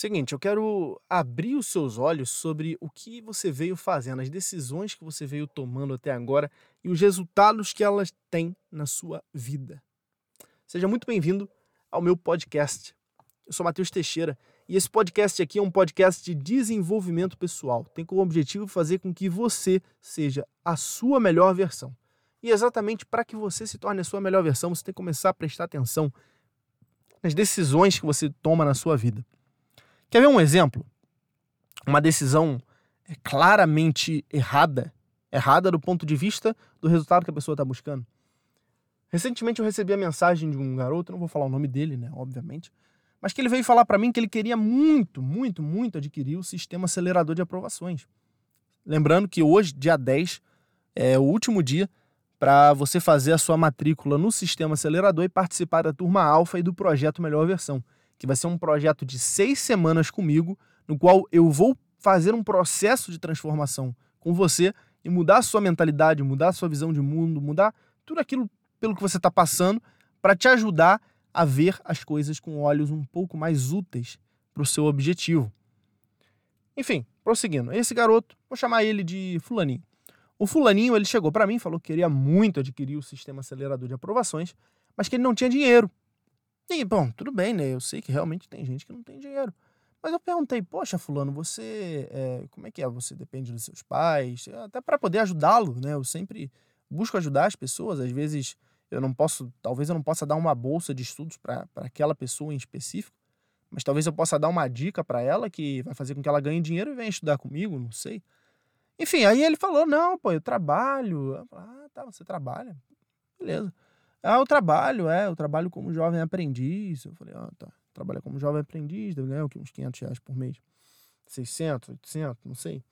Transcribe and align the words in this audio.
Seguinte, 0.00 0.32
eu 0.32 0.38
quero 0.38 0.98
abrir 1.10 1.56
os 1.56 1.66
seus 1.66 1.98
olhos 1.98 2.30
sobre 2.30 2.74
o 2.80 2.88
que 2.88 3.20
você 3.20 3.52
veio 3.52 3.76
fazendo, 3.76 4.22
as 4.22 4.30
decisões 4.30 4.94
que 4.94 5.04
você 5.04 5.26
veio 5.26 5.46
tomando 5.46 5.92
até 5.92 6.10
agora 6.10 6.50
e 6.82 6.88
os 6.88 6.98
resultados 6.98 7.74
que 7.74 7.84
elas 7.84 8.10
têm 8.30 8.56
na 8.72 8.86
sua 8.86 9.22
vida. 9.30 9.82
Seja 10.66 10.88
muito 10.88 11.06
bem-vindo 11.06 11.46
ao 11.92 12.00
meu 12.00 12.16
podcast. 12.16 12.94
Eu 13.46 13.52
sou 13.52 13.62
Matheus 13.62 13.90
Teixeira 13.90 14.38
e 14.66 14.74
esse 14.74 14.88
podcast 14.88 15.42
aqui 15.42 15.58
é 15.58 15.62
um 15.62 15.70
podcast 15.70 16.24
de 16.24 16.34
desenvolvimento 16.34 17.36
pessoal. 17.36 17.84
Tem 17.94 18.02
como 18.02 18.22
objetivo 18.22 18.66
fazer 18.66 19.00
com 19.00 19.12
que 19.12 19.28
você 19.28 19.82
seja 20.00 20.46
a 20.64 20.78
sua 20.78 21.20
melhor 21.20 21.54
versão. 21.54 21.94
E 22.42 22.48
exatamente 22.48 23.04
para 23.04 23.22
que 23.22 23.36
você 23.36 23.66
se 23.66 23.76
torne 23.76 24.00
a 24.00 24.04
sua 24.04 24.18
melhor 24.18 24.42
versão, 24.42 24.74
você 24.74 24.82
tem 24.82 24.94
que 24.94 24.96
começar 24.96 25.28
a 25.28 25.34
prestar 25.34 25.64
atenção 25.64 26.10
nas 27.22 27.34
decisões 27.34 28.00
que 28.00 28.06
você 28.06 28.30
toma 28.40 28.64
na 28.64 28.72
sua 28.72 28.96
vida. 28.96 29.22
Quer 30.10 30.20
ver 30.20 30.26
um 30.26 30.40
exemplo? 30.40 30.84
Uma 31.86 32.00
decisão 32.00 32.60
é, 33.08 33.14
claramente 33.22 34.24
errada, 34.32 34.92
errada 35.30 35.70
do 35.70 35.78
ponto 35.78 36.04
de 36.04 36.16
vista 36.16 36.54
do 36.80 36.88
resultado 36.88 37.24
que 37.24 37.30
a 37.30 37.32
pessoa 37.32 37.54
está 37.54 37.64
buscando. 37.64 38.04
Recentemente 39.08 39.60
eu 39.60 39.64
recebi 39.64 39.92
a 39.92 39.96
mensagem 39.96 40.50
de 40.50 40.58
um 40.58 40.74
garoto, 40.74 41.12
não 41.12 41.18
vou 41.18 41.28
falar 41.28 41.46
o 41.46 41.48
nome 41.48 41.68
dele, 41.68 41.96
né, 41.96 42.10
obviamente, 42.12 42.72
mas 43.20 43.32
que 43.32 43.40
ele 43.40 43.48
veio 43.48 43.62
falar 43.62 43.84
para 43.84 43.98
mim 43.98 44.10
que 44.10 44.18
ele 44.18 44.28
queria 44.28 44.56
muito, 44.56 45.22
muito, 45.22 45.62
muito 45.62 45.98
adquirir 45.98 46.36
o 46.36 46.42
sistema 46.42 46.86
acelerador 46.86 47.36
de 47.36 47.42
aprovações. 47.42 48.08
Lembrando 48.84 49.28
que 49.28 49.42
hoje, 49.42 49.72
dia 49.72 49.96
10, 49.96 50.40
é 50.96 51.18
o 51.18 51.22
último 51.22 51.62
dia 51.62 51.88
para 52.38 52.72
você 52.72 52.98
fazer 52.98 53.32
a 53.32 53.38
sua 53.38 53.56
matrícula 53.56 54.16
no 54.18 54.32
sistema 54.32 54.74
acelerador 54.74 55.24
e 55.24 55.28
participar 55.28 55.82
da 55.82 55.92
turma 55.92 56.22
alfa 56.22 56.58
e 56.58 56.62
do 56.62 56.74
projeto 56.74 57.22
Melhor 57.22 57.46
Versão 57.46 57.84
que 58.20 58.26
vai 58.26 58.36
ser 58.36 58.48
um 58.48 58.58
projeto 58.58 59.06
de 59.06 59.18
seis 59.18 59.58
semanas 59.58 60.10
comigo, 60.10 60.56
no 60.86 60.98
qual 60.98 61.24
eu 61.32 61.50
vou 61.50 61.74
fazer 61.98 62.34
um 62.34 62.44
processo 62.44 63.10
de 63.10 63.18
transformação 63.18 63.96
com 64.20 64.34
você 64.34 64.74
e 65.02 65.08
mudar 65.08 65.38
a 65.38 65.42
sua 65.42 65.58
mentalidade, 65.58 66.22
mudar 66.22 66.48
a 66.48 66.52
sua 66.52 66.68
visão 66.68 66.92
de 66.92 67.00
mundo, 67.00 67.40
mudar 67.40 67.74
tudo 68.04 68.20
aquilo 68.20 68.48
pelo 68.78 68.94
que 68.94 69.00
você 69.00 69.16
está 69.16 69.30
passando 69.30 69.82
para 70.20 70.36
te 70.36 70.48
ajudar 70.48 71.00
a 71.32 71.46
ver 71.46 71.80
as 71.82 72.04
coisas 72.04 72.38
com 72.38 72.60
olhos 72.60 72.90
um 72.90 73.02
pouco 73.04 73.38
mais 73.38 73.72
úteis 73.72 74.18
para 74.52 74.62
o 74.62 74.66
seu 74.66 74.84
objetivo. 74.84 75.50
Enfim, 76.76 77.06
prosseguindo. 77.24 77.72
Esse 77.72 77.94
garoto, 77.94 78.36
vou 78.50 78.56
chamar 78.56 78.84
ele 78.84 79.02
de 79.02 79.38
Fulaninho. 79.40 79.82
O 80.38 80.46
Fulaninho, 80.46 80.94
ele 80.94 81.06
chegou 81.06 81.32
para 81.32 81.46
mim 81.46 81.58
falou 81.58 81.80
que 81.80 81.86
queria 81.86 82.08
muito 82.10 82.60
adquirir 82.60 82.98
o 82.98 83.02
sistema 83.02 83.40
acelerador 83.40 83.88
de 83.88 83.94
aprovações, 83.94 84.54
mas 84.94 85.08
que 85.08 85.16
ele 85.16 85.22
não 85.22 85.34
tinha 85.34 85.48
dinheiro. 85.48 85.90
E, 86.70 86.84
bom, 86.84 87.10
tudo 87.10 87.32
bem, 87.32 87.52
né? 87.52 87.74
Eu 87.74 87.80
sei 87.80 88.00
que 88.00 88.12
realmente 88.12 88.48
tem 88.48 88.64
gente 88.64 88.86
que 88.86 88.92
não 88.92 89.02
tem 89.02 89.18
dinheiro. 89.18 89.52
Mas 90.00 90.12
eu 90.12 90.20
perguntei, 90.20 90.62
poxa, 90.62 90.96
fulano, 90.98 91.32
você. 91.32 92.08
É, 92.12 92.44
como 92.52 92.66
é 92.66 92.70
que 92.70 92.80
é? 92.80 92.88
Você 92.88 93.14
depende 93.14 93.52
dos 93.52 93.64
seus 93.64 93.82
pais? 93.82 94.46
Até 94.64 94.80
para 94.80 94.96
poder 94.96 95.18
ajudá-lo, 95.18 95.80
né? 95.80 95.94
Eu 95.94 96.04
sempre 96.04 96.50
busco 96.88 97.16
ajudar 97.16 97.46
as 97.46 97.56
pessoas. 97.56 97.98
Às 97.98 98.12
vezes 98.12 98.56
eu 98.88 99.00
não 99.00 99.12
posso. 99.12 99.52
Talvez 99.60 99.88
eu 99.88 99.94
não 99.96 100.02
possa 100.02 100.24
dar 100.24 100.36
uma 100.36 100.54
bolsa 100.54 100.94
de 100.94 101.02
estudos 101.02 101.36
para 101.36 101.68
aquela 101.76 102.14
pessoa 102.14 102.54
em 102.54 102.56
específico. 102.56 103.16
Mas 103.68 103.82
talvez 103.82 104.06
eu 104.06 104.12
possa 104.12 104.38
dar 104.38 104.48
uma 104.48 104.68
dica 104.68 105.02
para 105.02 105.20
ela 105.20 105.50
que 105.50 105.82
vai 105.82 105.94
fazer 105.94 106.14
com 106.14 106.22
que 106.22 106.28
ela 106.28 106.40
ganhe 106.40 106.60
dinheiro 106.60 106.92
e 106.92 106.94
venha 106.94 107.08
estudar 107.08 107.36
comigo, 107.36 107.78
não 107.78 107.92
sei. 107.92 108.22
Enfim, 108.98 109.24
aí 109.24 109.42
ele 109.42 109.56
falou: 109.56 109.86
não, 109.86 110.16
pô, 110.16 110.30
eu 110.30 110.40
trabalho. 110.40 111.34
Eu 111.34 111.46
falei, 111.46 111.66
ah, 111.68 111.88
tá, 111.92 112.04
você 112.04 112.24
trabalha. 112.24 112.76
Beleza. 113.38 113.72
Ah, 114.22 114.36
eu 114.36 114.44
trabalho, 114.44 115.08
é, 115.08 115.26
eu 115.26 115.34
trabalho 115.34 115.70
como 115.70 115.92
jovem 115.92 116.20
aprendiz. 116.20 117.04
Eu 117.04 117.14
falei, 117.14 117.34
ah, 117.34 117.50
tá. 117.58 117.68
Trabalha 117.92 118.20
como 118.20 118.38
jovem 118.38 118.60
aprendiz, 118.60 119.14
deve 119.14 119.28
ganhar 119.28 119.44
uns 119.44 119.70
500 119.70 120.00
reais 120.00 120.18
por 120.18 120.36
mês. 120.36 120.56
600, 121.26 121.90
800, 121.90 122.44
não 122.44 122.54
sei. 122.54 122.82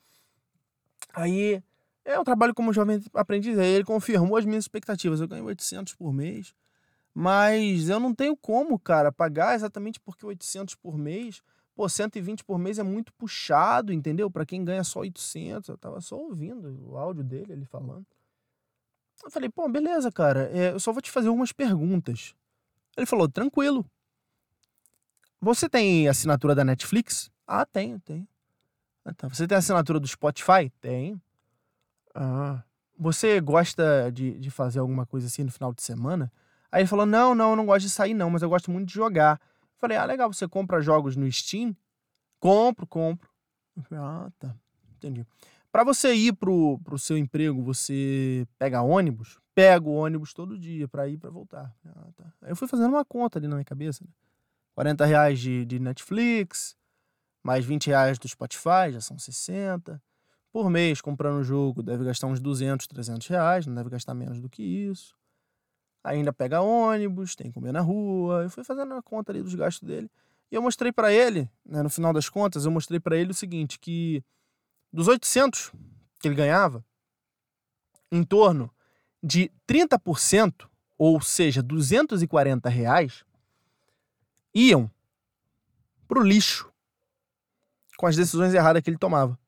Aí, 1.12 1.62
é, 2.04 2.16
eu 2.16 2.24
trabalho 2.24 2.54
como 2.54 2.72
jovem 2.72 3.02
aprendiz. 3.12 3.58
Aí 3.58 3.68
ele 3.68 3.84
confirmou 3.84 4.36
as 4.36 4.44
minhas 4.44 4.64
expectativas. 4.64 5.20
Eu 5.20 5.28
ganho 5.28 5.44
800 5.44 5.94
por 5.94 6.12
mês. 6.12 6.54
Mas 7.14 7.88
eu 7.88 7.98
não 7.98 8.14
tenho 8.14 8.36
como, 8.36 8.78
cara, 8.78 9.10
pagar 9.10 9.54
exatamente 9.54 10.00
porque 10.00 10.24
800 10.24 10.74
por 10.76 10.96
mês. 10.96 11.42
Pô, 11.74 11.88
120 11.88 12.44
por 12.44 12.58
mês 12.58 12.78
é 12.78 12.82
muito 12.82 13.12
puxado, 13.12 13.92
entendeu? 13.92 14.30
Para 14.30 14.46
quem 14.46 14.64
ganha 14.64 14.84
só 14.84 15.00
800. 15.00 15.68
Eu 15.68 15.78
tava 15.78 16.00
só 16.00 16.16
ouvindo 16.16 16.88
o 16.88 16.96
áudio 16.96 17.22
dele, 17.22 17.52
ele 17.52 17.64
falando. 17.64 18.06
Eu 19.28 19.30
falei, 19.30 19.50
pô, 19.50 19.68
beleza, 19.68 20.10
cara, 20.10 20.50
é, 20.54 20.72
eu 20.72 20.80
só 20.80 20.90
vou 20.90 21.02
te 21.02 21.10
fazer 21.10 21.28
algumas 21.28 21.52
perguntas. 21.52 22.34
Ele 22.96 23.04
falou, 23.04 23.28
tranquilo. 23.28 23.84
Você 25.38 25.68
tem 25.68 26.08
assinatura 26.08 26.54
da 26.54 26.64
Netflix? 26.64 27.30
Ah, 27.46 27.66
tenho, 27.66 28.00
tenho. 28.00 28.26
Ah, 29.04 29.12
tá. 29.12 29.28
Você 29.28 29.46
tem 29.46 29.58
assinatura 29.58 30.00
do 30.00 30.08
Spotify? 30.08 30.72
Tenho. 30.80 31.20
Ah. 32.14 32.62
Você 32.98 33.38
gosta 33.38 34.10
de, 34.10 34.38
de 34.38 34.50
fazer 34.50 34.78
alguma 34.78 35.04
coisa 35.04 35.26
assim 35.26 35.44
no 35.44 35.52
final 35.52 35.74
de 35.74 35.82
semana? 35.82 36.32
Aí 36.72 36.80
ele 36.80 36.88
falou, 36.88 37.04
não, 37.04 37.34
não, 37.34 37.50
eu 37.50 37.56
não 37.56 37.66
gosto 37.66 37.84
de 37.84 37.90
sair 37.90 38.14
não, 38.14 38.30
mas 38.30 38.40
eu 38.40 38.48
gosto 38.48 38.70
muito 38.70 38.88
de 38.88 38.94
jogar. 38.94 39.38
Eu 39.42 39.78
falei, 39.78 39.98
ah, 39.98 40.06
legal, 40.06 40.32
você 40.32 40.48
compra 40.48 40.80
jogos 40.80 41.16
no 41.16 41.30
Steam? 41.30 41.76
Compro, 42.40 42.86
compro. 42.86 43.28
Ah, 43.92 44.30
tá, 44.38 44.56
entendi. 44.96 45.26
Para 45.78 45.84
você 45.84 46.12
ir 46.12 46.32
pro, 46.32 46.76
pro 46.80 46.98
seu 46.98 47.16
emprego, 47.16 47.62
você 47.62 48.44
pega 48.58 48.82
ônibus? 48.82 49.38
Pego 49.54 49.92
ônibus 49.92 50.34
todo 50.34 50.58
dia 50.58 50.88
para 50.88 51.06
ir 51.06 51.16
para 51.18 51.30
voltar. 51.30 51.72
Ah, 51.86 52.08
tá. 52.16 52.32
Eu 52.42 52.56
fui 52.56 52.66
fazendo 52.66 52.88
uma 52.88 53.04
conta 53.04 53.38
ali 53.38 53.46
na 53.46 53.54
minha 53.54 53.64
cabeça. 53.64 54.02
Né? 54.02 54.10
40 54.74 55.06
reais 55.06 55.38
de, 55.38 55.64
de 55.64 55.78
Netflix, 55.78 56.76
mais 57.44 57.64
20 57.64 57.86
reais 57.86 58.18
do 58.18 58.26
Spotify, 58.26 58.90
já 58.90 59.00
são 59.00 59.16
60. 59.20 60.02
Por 60.50 60.68
mês, 60.68 61.00
comprando 61.00 61.38
o 61.38 61.44
jogo, 61.44 61.80
deve 61.80 62.04
gastar 62.04 62.26
uns 62.26 62.40
200, 62.40 62.88
300 62.88 63.28
reais, 63.28 63.64
não 63.64 63.76
deve 63.76 63.88
gastar 63.88 64.14
menos 64.14 64.40
do 64.40 64.48
que 64.48 64.64
isso. 64.64 65.14
Ainda 66.02 66.32
pega 66.32 66.60
ônibus, 66.60 67.36
tem 67.36 67.52
que 67.52 67.54
comer 67.54 67.70
na 67.70 67.82
rua. 67.82 68.42
Eu 68.42 68.50
fui 68.50 68.64
fazendo 68.64 68.94
a 68.94 69.00
conta 69.00 69.30
ali 69.30 69.44
dos 69.44 69.54
gastos 69.54 69.86
dele. 69.86 70.10
E 70.50 70.56
eu 70.56 70.60
mostrei 70.60 70.90
para 70.90 71.12
ele, 71.12 71.48
né, 71.64 71.84
no 71.84 71.88
final 71.88 72.12
das 72.12 72.28
contas, 72.28 72.64
eu 72.64 72.70
mostrei 72.72 72.98
para 72.98 73.16
ele 73.16 73.30
o 73.30 73.34
seguinte, 73.34 73.78
que 73.78 74.24
dos 74.92 75.08
800 75.08 75.72
que 76.20 76.28
ele 76.28 76.34
ganhava, 76.34 76.84
em 78.10 78.22
torno 78.22 78.70
de 79.22 79.50
30%, 79.66 80.68
ou 80.96 81.20
seja, 81.20 81.62
240 81.62 82.68
reais, 82.68 83.24
iam 84.54 84.90
para 86.06 86.18
o 86.18 86.22
lixo 86.22 86.72
com 87.96 88.06
as 88.06 88.16
decisões 88.16 88.54
erradas 88.54 88.82
que 88.82 88.90
ele 88.90 88.98
tomava. 88.98 89.38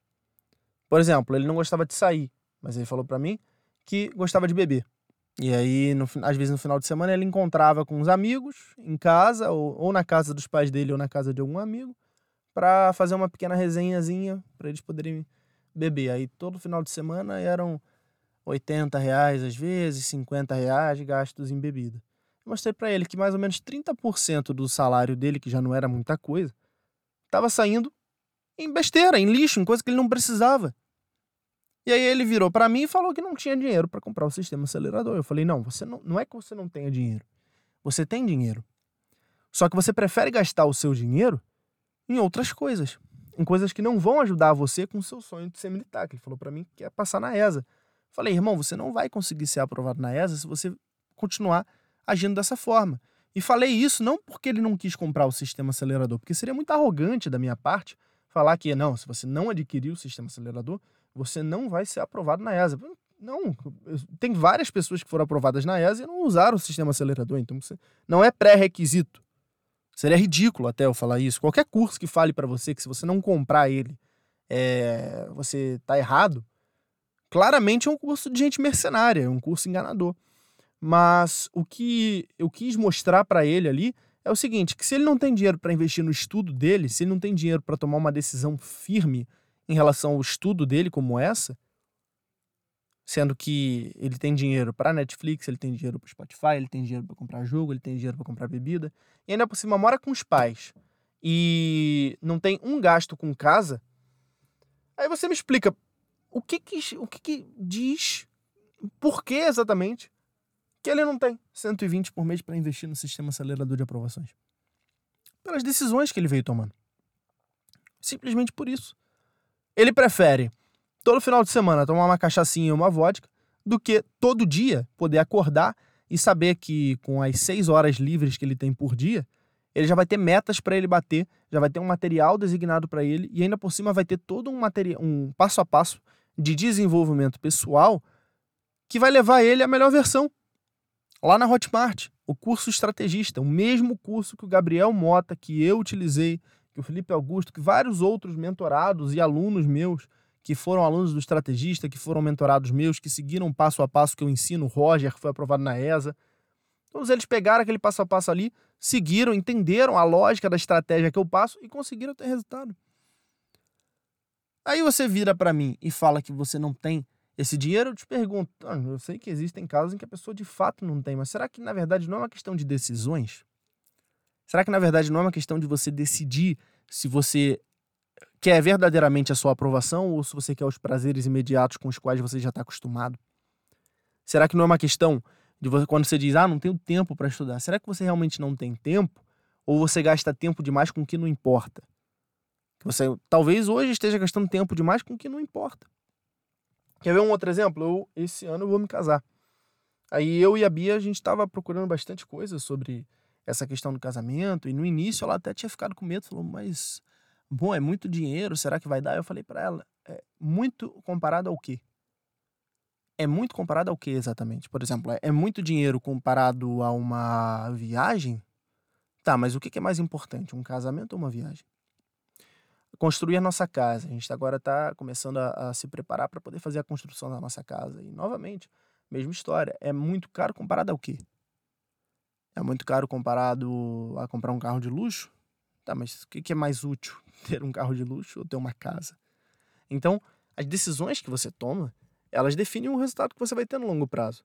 Por 0.88 1.00
exemplo, 1.00 1.36
ele 1.36 1.46
não 1.46 1.54
gostava 1.54 1.86
de 1.86 1.94
sair, 1.94 2.30
mas 2.60 2.76
ele 2.76 2.84
falou 2.86 3.04
para 3.04 3.18
mim 3.18 3.38
que 3.86 4.08
gostava 4.10 4.46
de 4.46 4.54
beber. 4.54 4.84
E 5.40 5.54
aí, 5.54 5.94
no, 5.94 6.04
às 6.22 6.36
vezes 6.36 6.50
no 6.50 6.58
final 6.58 6.78
de 6.78 6.86
semana, 6.86 7.12
ele 7.14 7.24
encontrava 7.24 7.86
com 7.86 8.00
os 8.00 8.08
amigos 8.08 8.74
em 8.78 8.96
casa, 8.96 9.50
ou, 9.50 9.76
ou 9.78 9.92
na 9.92 10.04
casa 10.04 10.34
dos 10.34 10.46
pais 10.46 10.70
dele, 10.70 10.92
ou 10.92 10.98
na 10.98 11.08
casa 11.08 11.32
de 11.32 11.40
algum 11.40 11.58
amigo, 11.58 11.96
para 12.52 12.92
fazer 12.92 13.14
uma 13.14 13.28
pequena 13.28 13.54
resenhazinha 13.54 14.42
para 14.58 14.68
eles 14.68 14.80
poderem 14.80 15.24
beber. 15.74 16.10
Aí 16.10 16.26
todo 16.26 16.58
final 16.58 16.82
de 16.82 16.90
semana 16.90 17.38
eram 17.38 17.80
80 18.44 18.98
reais 18.98 19.42
às 19.42 19.56
vezes, 19.56 20.06
50 20.06 20.54
reais 20.54 21.00
gastos 21.00 21.50
em 21.50 21.60
bebida. 21.60 22.02
Eu 22.44 22.50
mostrei 22.50 22.72
para 22.72 22.90
ele 22.90 23.04
que 23.04 23.16
mais 23.16 23.34
ou 23.34 23.40
menos 23.40 23.60
30% 23.60 24.52
do 24.52 24.68
salário 24.68 25.14
dele, 25.14 25.38
que 25.38 25.50
já 25.50 25.60
não 25.60 25.74
era 25.74 25.86
muita 25.86 26.16
coisa, 26.18 26.52
estava 27.26 27.48
saindo 27.48 27.92
em 28.58 28.72
besteira, 28.72 29.18
em 29.18 29.26
lixo, 29.26 29.60
em 29.60 29.64
coisa 29.64 29.82
que 29.82 29.90
ele 29.90 29.96
não 29.96 30.08
precisava. 30.08 30.74
E 31.86 31.92
aí 31.92 32.00
ele 32.00 32.24
virou 32.24 32.50
para 32.50 32.68
mim 32.68 32.82
e 32.82 32.88
falou 32.88 33.14
que 33.14 33.22
não 33.22 33.34
tinha 33.34 33.56
dinheiro 33.56 33.88
para 33.88 34.00
comprar 34.00 34.26
o 34.26 34.30
sistema 34.30 34.64
acelerador. 34.64 35.16
Eu 35.16 35.24
falei: 35.24 35.44
"Não, 35.44 35.62
você 35.62 35.84
não, 35.84 36.00
não 36.04 36.20
é 36.20 36.24
que 36.24 36.36
você 36.36 36.54
não 36.54 36.68
tenha 36.68 36.90
dinheiro. 36.90 37.24
Você 37.82 38.04
tem 38.04 38.26
dinheiro. 38.26 38.62
Só 39.50 39.68
que 39.68 39.76
você 39.76 39.92
prefere 39.92 40.30
gastar 40.30 40.66
o 40.66 40.74
seu 40.74 40.94
dinheiro 40.94 41.40
em 42.10 42.18
outras 42.18 42.52
coisas, 42.52 42.98
em 43.38 43.44
coisas 43.44 43.72
que 43.72 43.80
não 43.80 44.00
vão 44.00 44.20
ajudar 44.20 44.52
você 44.52 44.84
com 44.84 44.98
o 44.98 45.02
seu 45.02 45.20
sonho 45.20 45.48
de 45.48 45.60
ser 45.60 45.70
militar, 45.70 46.08
que 46.08 46.16
ele 46.16 46.22
falou 46.22 46.36
para 46.36 46.50
mim 46.50 46.66
que 46.74 46.82
é 46.82 46.90
passar 46.90 47.20
na 47.20 47.36
ESA. 47.36 47.64
Falei, 48.10 48.34
irmão, 48.34 48.56
você 48.56 48.74
não 48.74 48.92
vai 48.92 49.08
conseguir 49.08 49.46
ser 49.46 49.60
aprovado 49.60 50.02
na 50.02 50.12
ESA 50.12 50.36
se 50.38 50.46
você 50.46 50.74
continuar 51.14 51.64
agindo 52.04 52.34
dessa 52.34 52.56
forma. 52.56 53.00
E 53.32 53.40
falei 53.40 53.70
isso 53.70 54.02
não 54.02 54.18
porque 54.18 54.48
ele 54.48 54.60
não 54.60 54.76
quis 54.76 54.96
comprar 54.96 55.24
o 55.24 55.30
sistema 55.30 55.70
acelerador, 55.70 56.18
porque 56.18 56.34
seria 56.34 56.52
muito 56.52 56.72
arrogante 56.72 57.30
da 57.30 57.38
minha 57.38 57.54
parte 57.54 57.96
falar 58.26 58.56
que 58.58 58.74
não, 58.74 58.96
se 58.96 59.06
você 59.06 59.24
não 59.24 59.48
adquirir 59.48 59.90
o 59.92 59.96
sistema 59.96 60.26
acelerador, 60.26 60.80
você 61.14 61.44
não 61.44 61.70
vai 61.70 61.86
ser 61.86 62.00
aprovado 62.00 62.42
na 62.42 62.52
ESA. 62.52 62.76
Não, 63.20 63.56
tem 64.18 64.32
várias 64.32 64.68
pessoas 64.68 65.00
que 65.04 65.08
foram 65.08 65.22
aprovadas 65.22 65.64
na 65.64 65.78
ESA 65.78 66.02
e 66.02 66.06
não 66.08 66.24
usaram 66.24 66.56
o 66.56 66.58
sistema 66.58 66.90
acelerador, 66.90 67.38
então 67.38 67.56
não 68.08 68.24
é 68.24 68.32
pré-requisito. 68.32 69.22
Seria 69.96 70.16
ridículo 70.16 70.68
até 70.68 70.86
eu 70.86 70.94
falar 70.94 71.20
isso. 71.20 71.40
Qualquer 71.40 71.64
curso 71.64 72.00
que 72.00 72.06
fale 72.06 72.32
para 72.32 72.46
você 72.46 72.74
que 72.74 72.82
se 72.82 72.88
você 72.88 73.04
não 73.04 73.20
comprar 73.20 73.68
ele, 73.68 73.98
é, 74.48 75.28
você 75.30 75.80
tá 75.86 75.98
errado, 75.98 76.44
claramente 77.28 77.88
é 77.88 77.90
um 77.90 77.98
curso 77.98 78.30
de 78.30 78.38
gente 78.38 78.60
mercenária, 78.60 79.22
é 79.22 79.28
um 79.28 79.40
curso 79.40 79.68
enganador. 79.68 80.14
Mas 80.80 81.48
o 81.52 81.64
que 81.64 82.26
eu 82.38 82.48
quis 82.48 82.74
mostrar 82.76 83.24
para 83.24 83.44
ele 83.44 83.68
ali 83.68 83.94
é 84.24 84.30
o 84.30 84.36
seguinte, 84.36 84.76
que 84.76 84.84
se 84.84 84.94
ele 84.94 85.04
não 85.04 85.16
tem 85.16 85.34
dinheiro 85.34 85.58
para 85.58 85.72
investir 85.72 86.02
no 86.02 86.10
estudo 86.10 86.52
dele, 86.52 86.88
se 86.88 87.04
ele 87.04 87.10
não 87.10 87.20
tem 87.20 87.34
dinheiro 87.34 87.62
para 87.62 87.76
tomar 87.76 87.98
uma 87.98 88.12
decisão 88.12 88.56
firme 88.58 89.26
em 89.68 89.74
relação 89.74 90.12
ao 90.12 90.20
estudo 90.20 90.66
dele 90.66 90.90
como 90.90 91.18
essa, 91.18 91.56
sendo 93.10 93.34
que 93.34 93.90
ele 93.96 94.16
tem 94.16 94.32
dinheiro 94.36 94.72
para 94.72 94.92
Netflix, 94.92 95.48
ele 95.48 95.56
tem 95.56 95.74
dinheiro 95.74 95.98
para 95.98 96.08
Spotify, 96.08 96.54
ele 96.54 96.68
tem 96.68 96.84
dinheiro 96.84 97.04
para 97.04 97.16
comprar 97.16 97.44
jogo, 97.44 97.72
ele 97.72 97.80
tem 97.80 97.96
dinheiro 97.96 98.16
para 98.16 98.24
comprar 98.24 98.46
bebida, 98.46 98.92
e 99.26 99.32
ainda 99.32 99.48
por 99.48 99.56
cima 99.56 99.76
mora 99.76 99.98
com 99.98 100.12
os 100.12 100.22
pais 100.22 100.72
e 101.20 102.16
não 102.22 102.38
tem 102.38 102.60
um 102.62 102.80
gasto 102.80 103.16
com 103.16 103.34
casa, 103.34 103.82
aí 104.96 105.08
você 105.08 105.26
me 105.26 105.34
explica 105.34 105.74
o 106.30 106.40
que 106.40 106.60
que, 106.60 106.96
o 106.98 107.06
que, 107.08 107.20
que 107.20 107.52
diz, 107.58 108.28
por 109.00 109.24
que 109.24 109.34
exatamente 109.34 110.08
que 110.80 110.88
ele 110.88 111.04
não 111.04 111.18
tem 111.18 111.36
120 111.52 112.12
por 112.12 112.24
mês 112.24 112.40
para 112.40 112.56
investir 112.56 112.88
no 112.88 112.94
sistema 112.94 113.30
acelerador 113.30 113.76
de 113.76 113.82
aprovações. 113.82 114.30
Pelas 115.42 115.64
decisões 115.64 116.12
que 116.12 116.20
ele 116.20 116.28
veio 116.28 116.44
tomando. 116.44 116.72
Simplesmente 118.00 118.52
por 118.52 118.68
isso. 118.68 118.96
Ele 119.74 119.92
prefere 119.92 120.52
todo 121.02 121.20
final 121.20 121.42
de 121.42 121.50
semana 121.50 121.86
tomar 121.86 122.06
uma 122.06 122.18
cachaçinha 122.18 122.68
e 122.68 122.72
uma 122.72 122.90
vodka 122.90 123.28
do 123.64 123.78
que 123.78 124.04
todo 124.18 124.46
dia 124.46 124.86
poder 124.96 125.18
acordar 125.18 125.76
e 126.08 126.18
saber 126.18 126.56
que 126.56 126.96
com 126.96 127.22
as 127.22 127.40
seis 127.40 127.68
horas 127.68 127.96
livres 127.96 128.36
que 128.36 128.44
ele 128.44 128.56
tem 128.56 128.72
por 128.72 128.96
dia, 128.96 129.26
ele 129.74 129.86
já 129.86 129.94
vai 129.94 130.04
ter 130.04 130.16
metas 130.16 130.58
para 130.58 130.76
ele 130.76 130.86
bater, 130.86 131.26
já 131.50 131.60
vai 131.60 131.70
ter 131.70 131.78
um 131.78 131.84
material 131.84 132.36
designado 132.36 132.88
para 132.88 133.04
ele 133.04 133.30
e 133.32 133.42
ainda 133.42 133.56
por 133.56 133.70
cima 133.70 133.92
vai 133.92 134.04
ter 134.04 134.18
todo 134.18 134.50
um 134.50 134.58
material, 134.58 135.00
um 135.02 135.32
passo 135.36 135.60
a 135.60 135.66
passo 135.66 136.00
de 136.36 136.54
desenvolvimento 136.54 137.38
pessoal 137.38 138.02
que 138.88 138.98
vai 138.98 139.10
levar 139.10 139.42
ele 139.42 139.62
à 139.62 139.68
melhor 139.68 139.90
versão. 139.90 140.30
Lá 141.22 141.38
na 141.38 141.46
Hotmart, 141.46 142.08
o 142.26 142.34
curso 142.34 142.70
estrategista, 142.70 143.40
o 143.40 143.44
mesmo 143.44 143.96
curso 143.98 144.36
que 144.36 144.44
o 144.44 144.48
Gabriel 144.48 144.92
Mota, 144.92 145.36
que 145.36 145.62
eu 145.62 145.78
utilizei, 145.78 146.40
que 146.72 146.80
o 146.80 146.82
Felipe 146.82 147.12
Augusto, 147.12 147.52
que 147.52 147.60
vários 147.60 148.00
outros 148.00 148.36
mentorados 148.36 149.14
e 149.14 149.20
alunos 149.20 149.66
meus 149.66 150.08
que 150.42 150.54
foram 150.54 150.84
alunos 150.84 151.12
do 151.12 151.18
estrategista, 151.18 151.88
que 151.88 151.98
foram 151.98 152.22
mentorados 152.22 152.70
meus, 152.70 152.98
que 152.98 153.10
seguiram 153.10 153.52
passo 153.52 153.82
a 153.82 153.88
passo 153.88 154.16
que 154.16 154.24
eu 154.24 154.28
ensino, 154.28 154.64
o 154.64 154.68
Roger, 154.68 155.12
que 155.12 155.20
foi 155.20 155.30
aprovado 155.30 155.62
na 155.62 155.78
ESA. 155.78 156.16
Todos 156.90 157.10
eles 157.10 157.24
pegaram 157.24 157.62
aquele 157.62 157.78
passo 157.78 158.02
a 158.02 158.06
passo 158.06 158.30
ali, 158.30 158.52
seguiram, 158.78 159.34
entenderam 159.34 159.98
a 159.98 160.04
lógica 160.04 160.48
da 160.48 160.56
estratégia 160.56 161.10
que 161.10 161.18
eu 161.18 161.26
passo 161.26 161.58
e 161.62 161.68
conseguiram 161.68 162.14
ter 162.14 162.26
resultado. 162.26 162.74
Aí 164.64 164.82
você 164.82 165.06
vira 165.06 165.34
para 165.34 165.52
mim 165.52 165.76
e 165.80 165.90
fala 165.90 166.22
que 166.22 166.32
você 166.32 166.58
não 166.58 166.72
tem 166.72 167.06
esse 167.36 167.56
dinheiro, 167.56 167.90
eu 167.90 167.94
te 167.94 168.06
pergunto, 168.06 168.50
ah, 168.66 168.76
eu 168.76 168.98
sei 168.98 169.18
que 169.18 169.30
existem 169.30 169.66
casos 169.66 169.94
em 169.94 169.96
que 169.98 170.04
a 170.04 170.08
pessoa 170.08 170.34
de 170.34 170.44
fato 170.44 170.84
não 170.84 171.00
tem, 171.00 171.16
mas 171.16 171.30
será 171.30 171.48
que 171.48 171.60
na 171.60 171.72
verdade 171.72 172.08
não 172.08 172.18
é 172.18 172.20
uma 172.22 172.28
questão 172.28 172.54
de 172.54 172.64
decisões? 172.64 173.44
Será 174.46 174.64
que 174.64 174.70
na 174.70 174.78
verdade 174.78 175.10
não 175.10 175.20
é 175.20 175.22
uma 175.22 175.32
questão 175.32 175.58
de 175.58 175.66
você 175.66 175.90
decidir 175.90 176.58
se 176.90 177.08
você 177.08 177.58
quer 178.40 178.60
verdadeiramente 178.62 179.32
a 179.32 179.34
sua 179.34 179.52
aprovação 179.52 180.10
ou 180.12 180.24
se 180.24 180.34
você 180.34 180.54
quer 180.54 180.64
os 180.64 180.78
prazeres 180.78 181.26
imediatos 181.26 181.76
com 181.76 181.88
os 181.88 181.98
quais 181.98 182.20
você 182.20 182.38
já 182.38 182.48
está 182.48 182.62
acostumado? 182.62 183.18
Será 184.24 184.48
que 184.48 184.56
não 184.56 184.62
é 184.62 184.66
uma 184.66 184.78
questão 184.78 185.22
de 185.60 185.68
você, 185.68 185.86
quando 185.86 186.04
você 186.04 186.16
diz, 186.16 186.34
ah, 186.36 186.48
não 186.48 186.58
tenho 186.58 186.78
tempo 186.78 187.14
para 187.14 187.28
estudar, 187.28 187.60
será 187.60 187.78
que 187.78 187.86
você 187.86 188.04
realmente 188.04 188.40
não 188.40 188.56
tem 188.56 188.74
tempo? 188.74 189.20
Ou 189.66 189.78
você 189.78 190.02
gasta 190.02 190.32
tempo 190.32 190.62
demais 190.62 190.90
com 190.90 191.02
o 191.02 191.06
que 191.06 191.18
não 191.18 191.28
importa? 191.28 191.82
Você 192.84 193.04
talvez 193.28 193.68
hoje 193.68 193.92
esteja 193.92 194.16
gastando 194.16 194.48
tempo 194.48 194.74
demais 194.74 195.02
com 195.02 195.14
o 195.14 195.18
que 195.18 195.28
não 195.28 195.38
importa. 195.38 195.86
Quer 197.02 197.12
ver 197.12 197.20
um 197.20 197.30
outro 197.30 197.50
exemplo? 197.50 197.82
Eu, 197.82 198.08
esse 198.16 198.46
ano 198.46 198.64
eu 198.64 198.68
vou 198.68 198.78
me 198.78 198.88
casar. 198.88 199.22
Aí 200.10 200.38
eu 200.38 200.56
e 200.56 200.64
a 200.64 200.70
Bia, 200.70 200.96
a 200.96 200.98
gente 200.98 201.16
estava 201.16 201.46
procurando 201.46 201.86
bastante 201.86 202.26
coisa 202.26 202.58
sobre 202.58 203.06
essa 203.46 203.66
questão 203.66 203.92
do 203.92 204.00
casamento. 204.00 204.68
E 204.68 204.72
no 204.72 204.84
início 204.84 205.24
ela 205.24 205.34
até 205.34 205.52
tinha 205.54 205.68
ficado 205.68 205.94
com 205.94 206.04
medo, 206.04 206.26
falou, 206.26 206.42
mas, 206.42 207.00
bom, 207.50 207.74
é 207.74 207.80
muito 207.80 208.08
dinheiro, 208.08 208.56
será 208.56 208.78
que 208.78 208.88
vai 208.88 209.00
dar? 209.00 209.16
Eu 209.16 209.24
falei 209.24 209.42
para 209.42 209.60
ela, 209.60 209.86
é 210.06 210.22
muito 210.38 210.90
comparado 211.04 211.48
ao 211.48 211.58
quê? 211.58 211.80
É 213.18 213.26
muito 213.26 213.54
comparado 213.54 213.90
ao 213.90 213.96
quê 213.96 214.10
exatamente? 214.10 214.68
Por 214.68 214.82
exemplo, 214.82 215.12
é, 215.12 215.18
é 215.22 215.30
muito 215.30 215.62
dinheiro 215.62 216.00
comparado 216.00 216.82
a 216.82 216.90
uma 216.90 217.70
viagem? 217.72 218.42
Tá, 219.22 219.36
mas 219.36 219.54
o 219.54 219.60
que 219.60 219.76
é 219.78 219.80
mais 219.80 219.98
importante, 219.98 220.56
um 220.56 220.62
casamento 220.62 221.12
ou 221.12 221.18
uma 221.18 221.30
viagem? 221.30 221.64
construir 223.00 223.38
a 223.38 223.40
nossa 223.40 223.66
casa. 223.66 224.06
A 224.06 224.10
gente 224.10 224.30
agora 224.30 224.58
está 224.58 224.94
começando 224.94 225.38
a, 225.38 225.70
a, 225.70 225.74
se 225.74 225.88
preparar 225.88 226.28
para 226.28 226.40
poder 226.40 226.58
fazer 226.58 226.78
a 226.78 226.84
construção 226.84 227.30
da 227.30 227.40
nossa 227.40 227.64
casa. 227.64 228.02
E, 228.02 228.12
novamente, 228.12 228.68
mesma 229.10 229.32
história. 229.32 229.74
É 229.80 229.92
muito 229.92 230.28
caro 230.28 230.52
comparado 230.52 230.92
ao 230.92 230.98
quê? 230.98 231.18
É 232.54 232.62
muito 232.62 232.84
caro 232.84 233.08
comparado 233.08 234.14
a 234.18 234.28
comprar 234.28 234.52
um 234.52 234.58
carro 234.58 234.80
de 234.80 234.90
luxo? 234.90 235.32
Tá, 235.84 235.94
mas 235.94 236.22
o 236.22 236.28
que 236.28 236.52
é 236.52 236.54
mais 236.54 236.84
útil? 236.84 237.16
Ter 237.48 237.62
um 237.62 237.72
carro 237.72 237.94
de 237.94 238.04
luxo 238.04 238.40
ou 238.40 238.44
ter 238.46 238.56
uma 238.56 238.72
casa? 238.72 239.16
Então, 239.88 240.20
as 240.56 240.66
decisões 240.66 241.20
que 241.20 241.30
você 241.30 241.50
toma, 241.50 241.94
elas 242.30 242.54
definem 242.54 242.90
o 242.90 242.98
resultado 242.98 243.34
que 243.34 243.40
você 243.40 243.54
vai 243.54 243.66
ter 243.66 243.78
no 243.78 243.86
longo 243.86 244.06
prazo. 244.06 244.44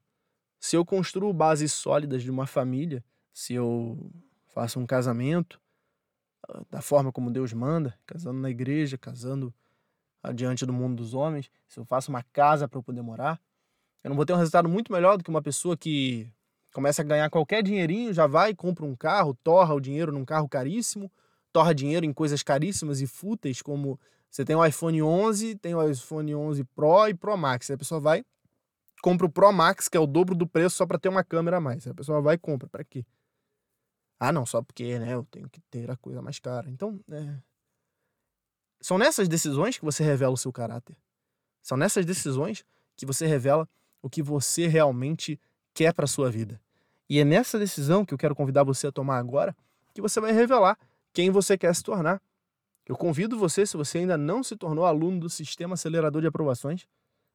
Se 0.60 0.76
eu 0.76 0.86
construo 0.86 1.32
bases 1.34 1.74
sólidas 1.74 2.24
de 2.24 2.32
uma 2.32 2.48
família, 2.48 3.04
se 3.34 3.54
eu 3.54 4.12
faço 4.48 4.80
um 4.80 4.86
casamento, 4.86 5.62
da 6.70 6.82
forma 6.82 7.12
como 7.12 7.32
Deus 7.32 7.54
manda, 7.54 7.98
casando 8.06 8.40
na 8.40 8.50
igreja, 8.50 8.98
casando 8.98 9.54
diante 10.34 10.66
do 10.66 10.74
mundo 10.74 10.96
dos 10.96 11.14
homens, 11.14 11.52
se 11.68 11.80
eu 11.80 11.86
faço 11.86 12.10
uma 12.10 12.24
casa 12.24 12.68
para 12.68 12.80
eu 12.80 12.84
poder 12.84 13.02
morar, 13.02 13.40
eu 14.04 14.10
não 14.10 14.16
vou 14.16 14.26
ter 14.26 14.34
um 14.34 14.38
resultado 14.38 14.70
muito 14.70 14.92
melhor 14.92 15.18
do 15.18 15.24
que 15.24 15.30
uma 15.30 15.42
pessoa 15.42 15.76
que 15.78 16.32
começa 16.74 17.02
a 17.02 17.06
ganhar 17.06 17.30
qualquer 17.30 17.62
dinheirinho, 17.62 18.14
já 18.14 18.28
vai 18.28 18.54
compra 18.56 18.86
um 18.86 18.96
carro, 18.96 19.34
torra 19.44 19.74
o 19.74 19.80
dinheiro 19.80 20.12
num 20.12 20.26
carro 20.26 20.48
caríssimo, 20.48 21.12
torra 21.56 21.74
dinheiro 21.74 22.06
em 22.06 22.12
coisas 22.12 22.44
caríssimas 22.44 23.00
e 23.00 23.08
fúteis, 23.08 23.62
como 23.62 23.98
você 24.30 24.44
tem 24.44 24.58
o 24.58 24.66
iPhone 24.66 25.02
11, 25.02 25.56
tem 25.56 25.74
o 25.74 25.90
iPhone 25.90 26.36
11 26.36 26.66
Pro 26.66 27.08
e 27.08 27.14
Pro 27.14 27.38
Max. 27.38 27.70
Aí 27.70 27.76
a 27.76 27.78
pessoa 27.78 28.02
vai, 28.02 28.26
compra 29.02 29.26
o 29.26 29.30
Pro 29.30 29.54
Max, 29.54 29.88
que 29.88 29.96
é 29.96 30.00
o 30.00 30.06
dobro 30.06 30.36
do 30.36 30.46
preço 30.46 30.76
só 30.76 30.86
para 30.86 31.00
ter 31.00 31.08
uma 31.08 31.24
câmera 31.24 31.56
a 31.56 31.62
mais. 31.62 31.88
Aí 31.88 31.92
a 31.92 31.96
pessoa 31.96 32.22
vai 32.22 32.36
e 32.36 32.38
compra. 32.38 32.68
Para 32.68 32.84
quê? 32.84 33.06
Ah, 34.20 34.34
não, 34.34 34.46
só 34.46 34.62
porque, 34.62 35.00
né, 35.00 35.14
eu 35.14 35.24
tenho 35.32 35.50
que 35.50 35.62
ter 35.72 35.90
a 35.90 35.96
coisa 35.96 36.22
mais 36.22 36.40
cara. 36.40 36.70
Então, 36.70 37.00
é... 37.10 37.38
são 38.82 38.98
nessas 38.98 39.30
decisões 39.30 39.78
que 39.78 39.86
você 39.86 40.04
revela 40.04 40.34
o 40.34 40.38
seu 40.38 40.52
caráter. 40.52 40.98
São 41.64 41.78
nessas 41.78 42.06
decisões 42.06 42.66
que 42.98 43.06
você 43.06 43.26
revela 43.26 43.66
o 44.02 44.10
que 44.10 44.22
você 44.22 44.68
realmente 44.68 45.40
quer 45.74 45.94
para 45.94 46.06
sua 46.06 46.30
vida. 46.30 46.60
E 47.10 47.18
é 47.18 47.24
nessa 47.24 47.58
decisão 47.58 48.04
que 48.04 48.14
eu 48.14 48.18
quero 48.18 48.36
convidar 48.36 48.66
você 48.66 48.88
a 48.88 48.92
tomar 48.92 49.20
agora 49.20 49.56
que 49.94 50.02
você 50.02 50.20
vai 50.20 50.34
revelar 50.34 50.78
quem 51.16 51.32
você 51.32 51.58
quer 51.58 51.74
se 51.74 51.82
tornar. 51.82 52.22
Eu 52.86 52.98
convido 52.98 53.40
você, 53.40 53.66
se 53.66 53.78
você 53.78 54.00
ainda 54.00 54.18
não 54.18 54.44
se 54.44 54.54
tornou 54.58 54.86
aluno 54.86 55.22
do 55.22 55.30
Sistema 55.30 55.76
Acelerador 55.76 56.22
de 56.22 56.28
Aprovações, 56.28 56.86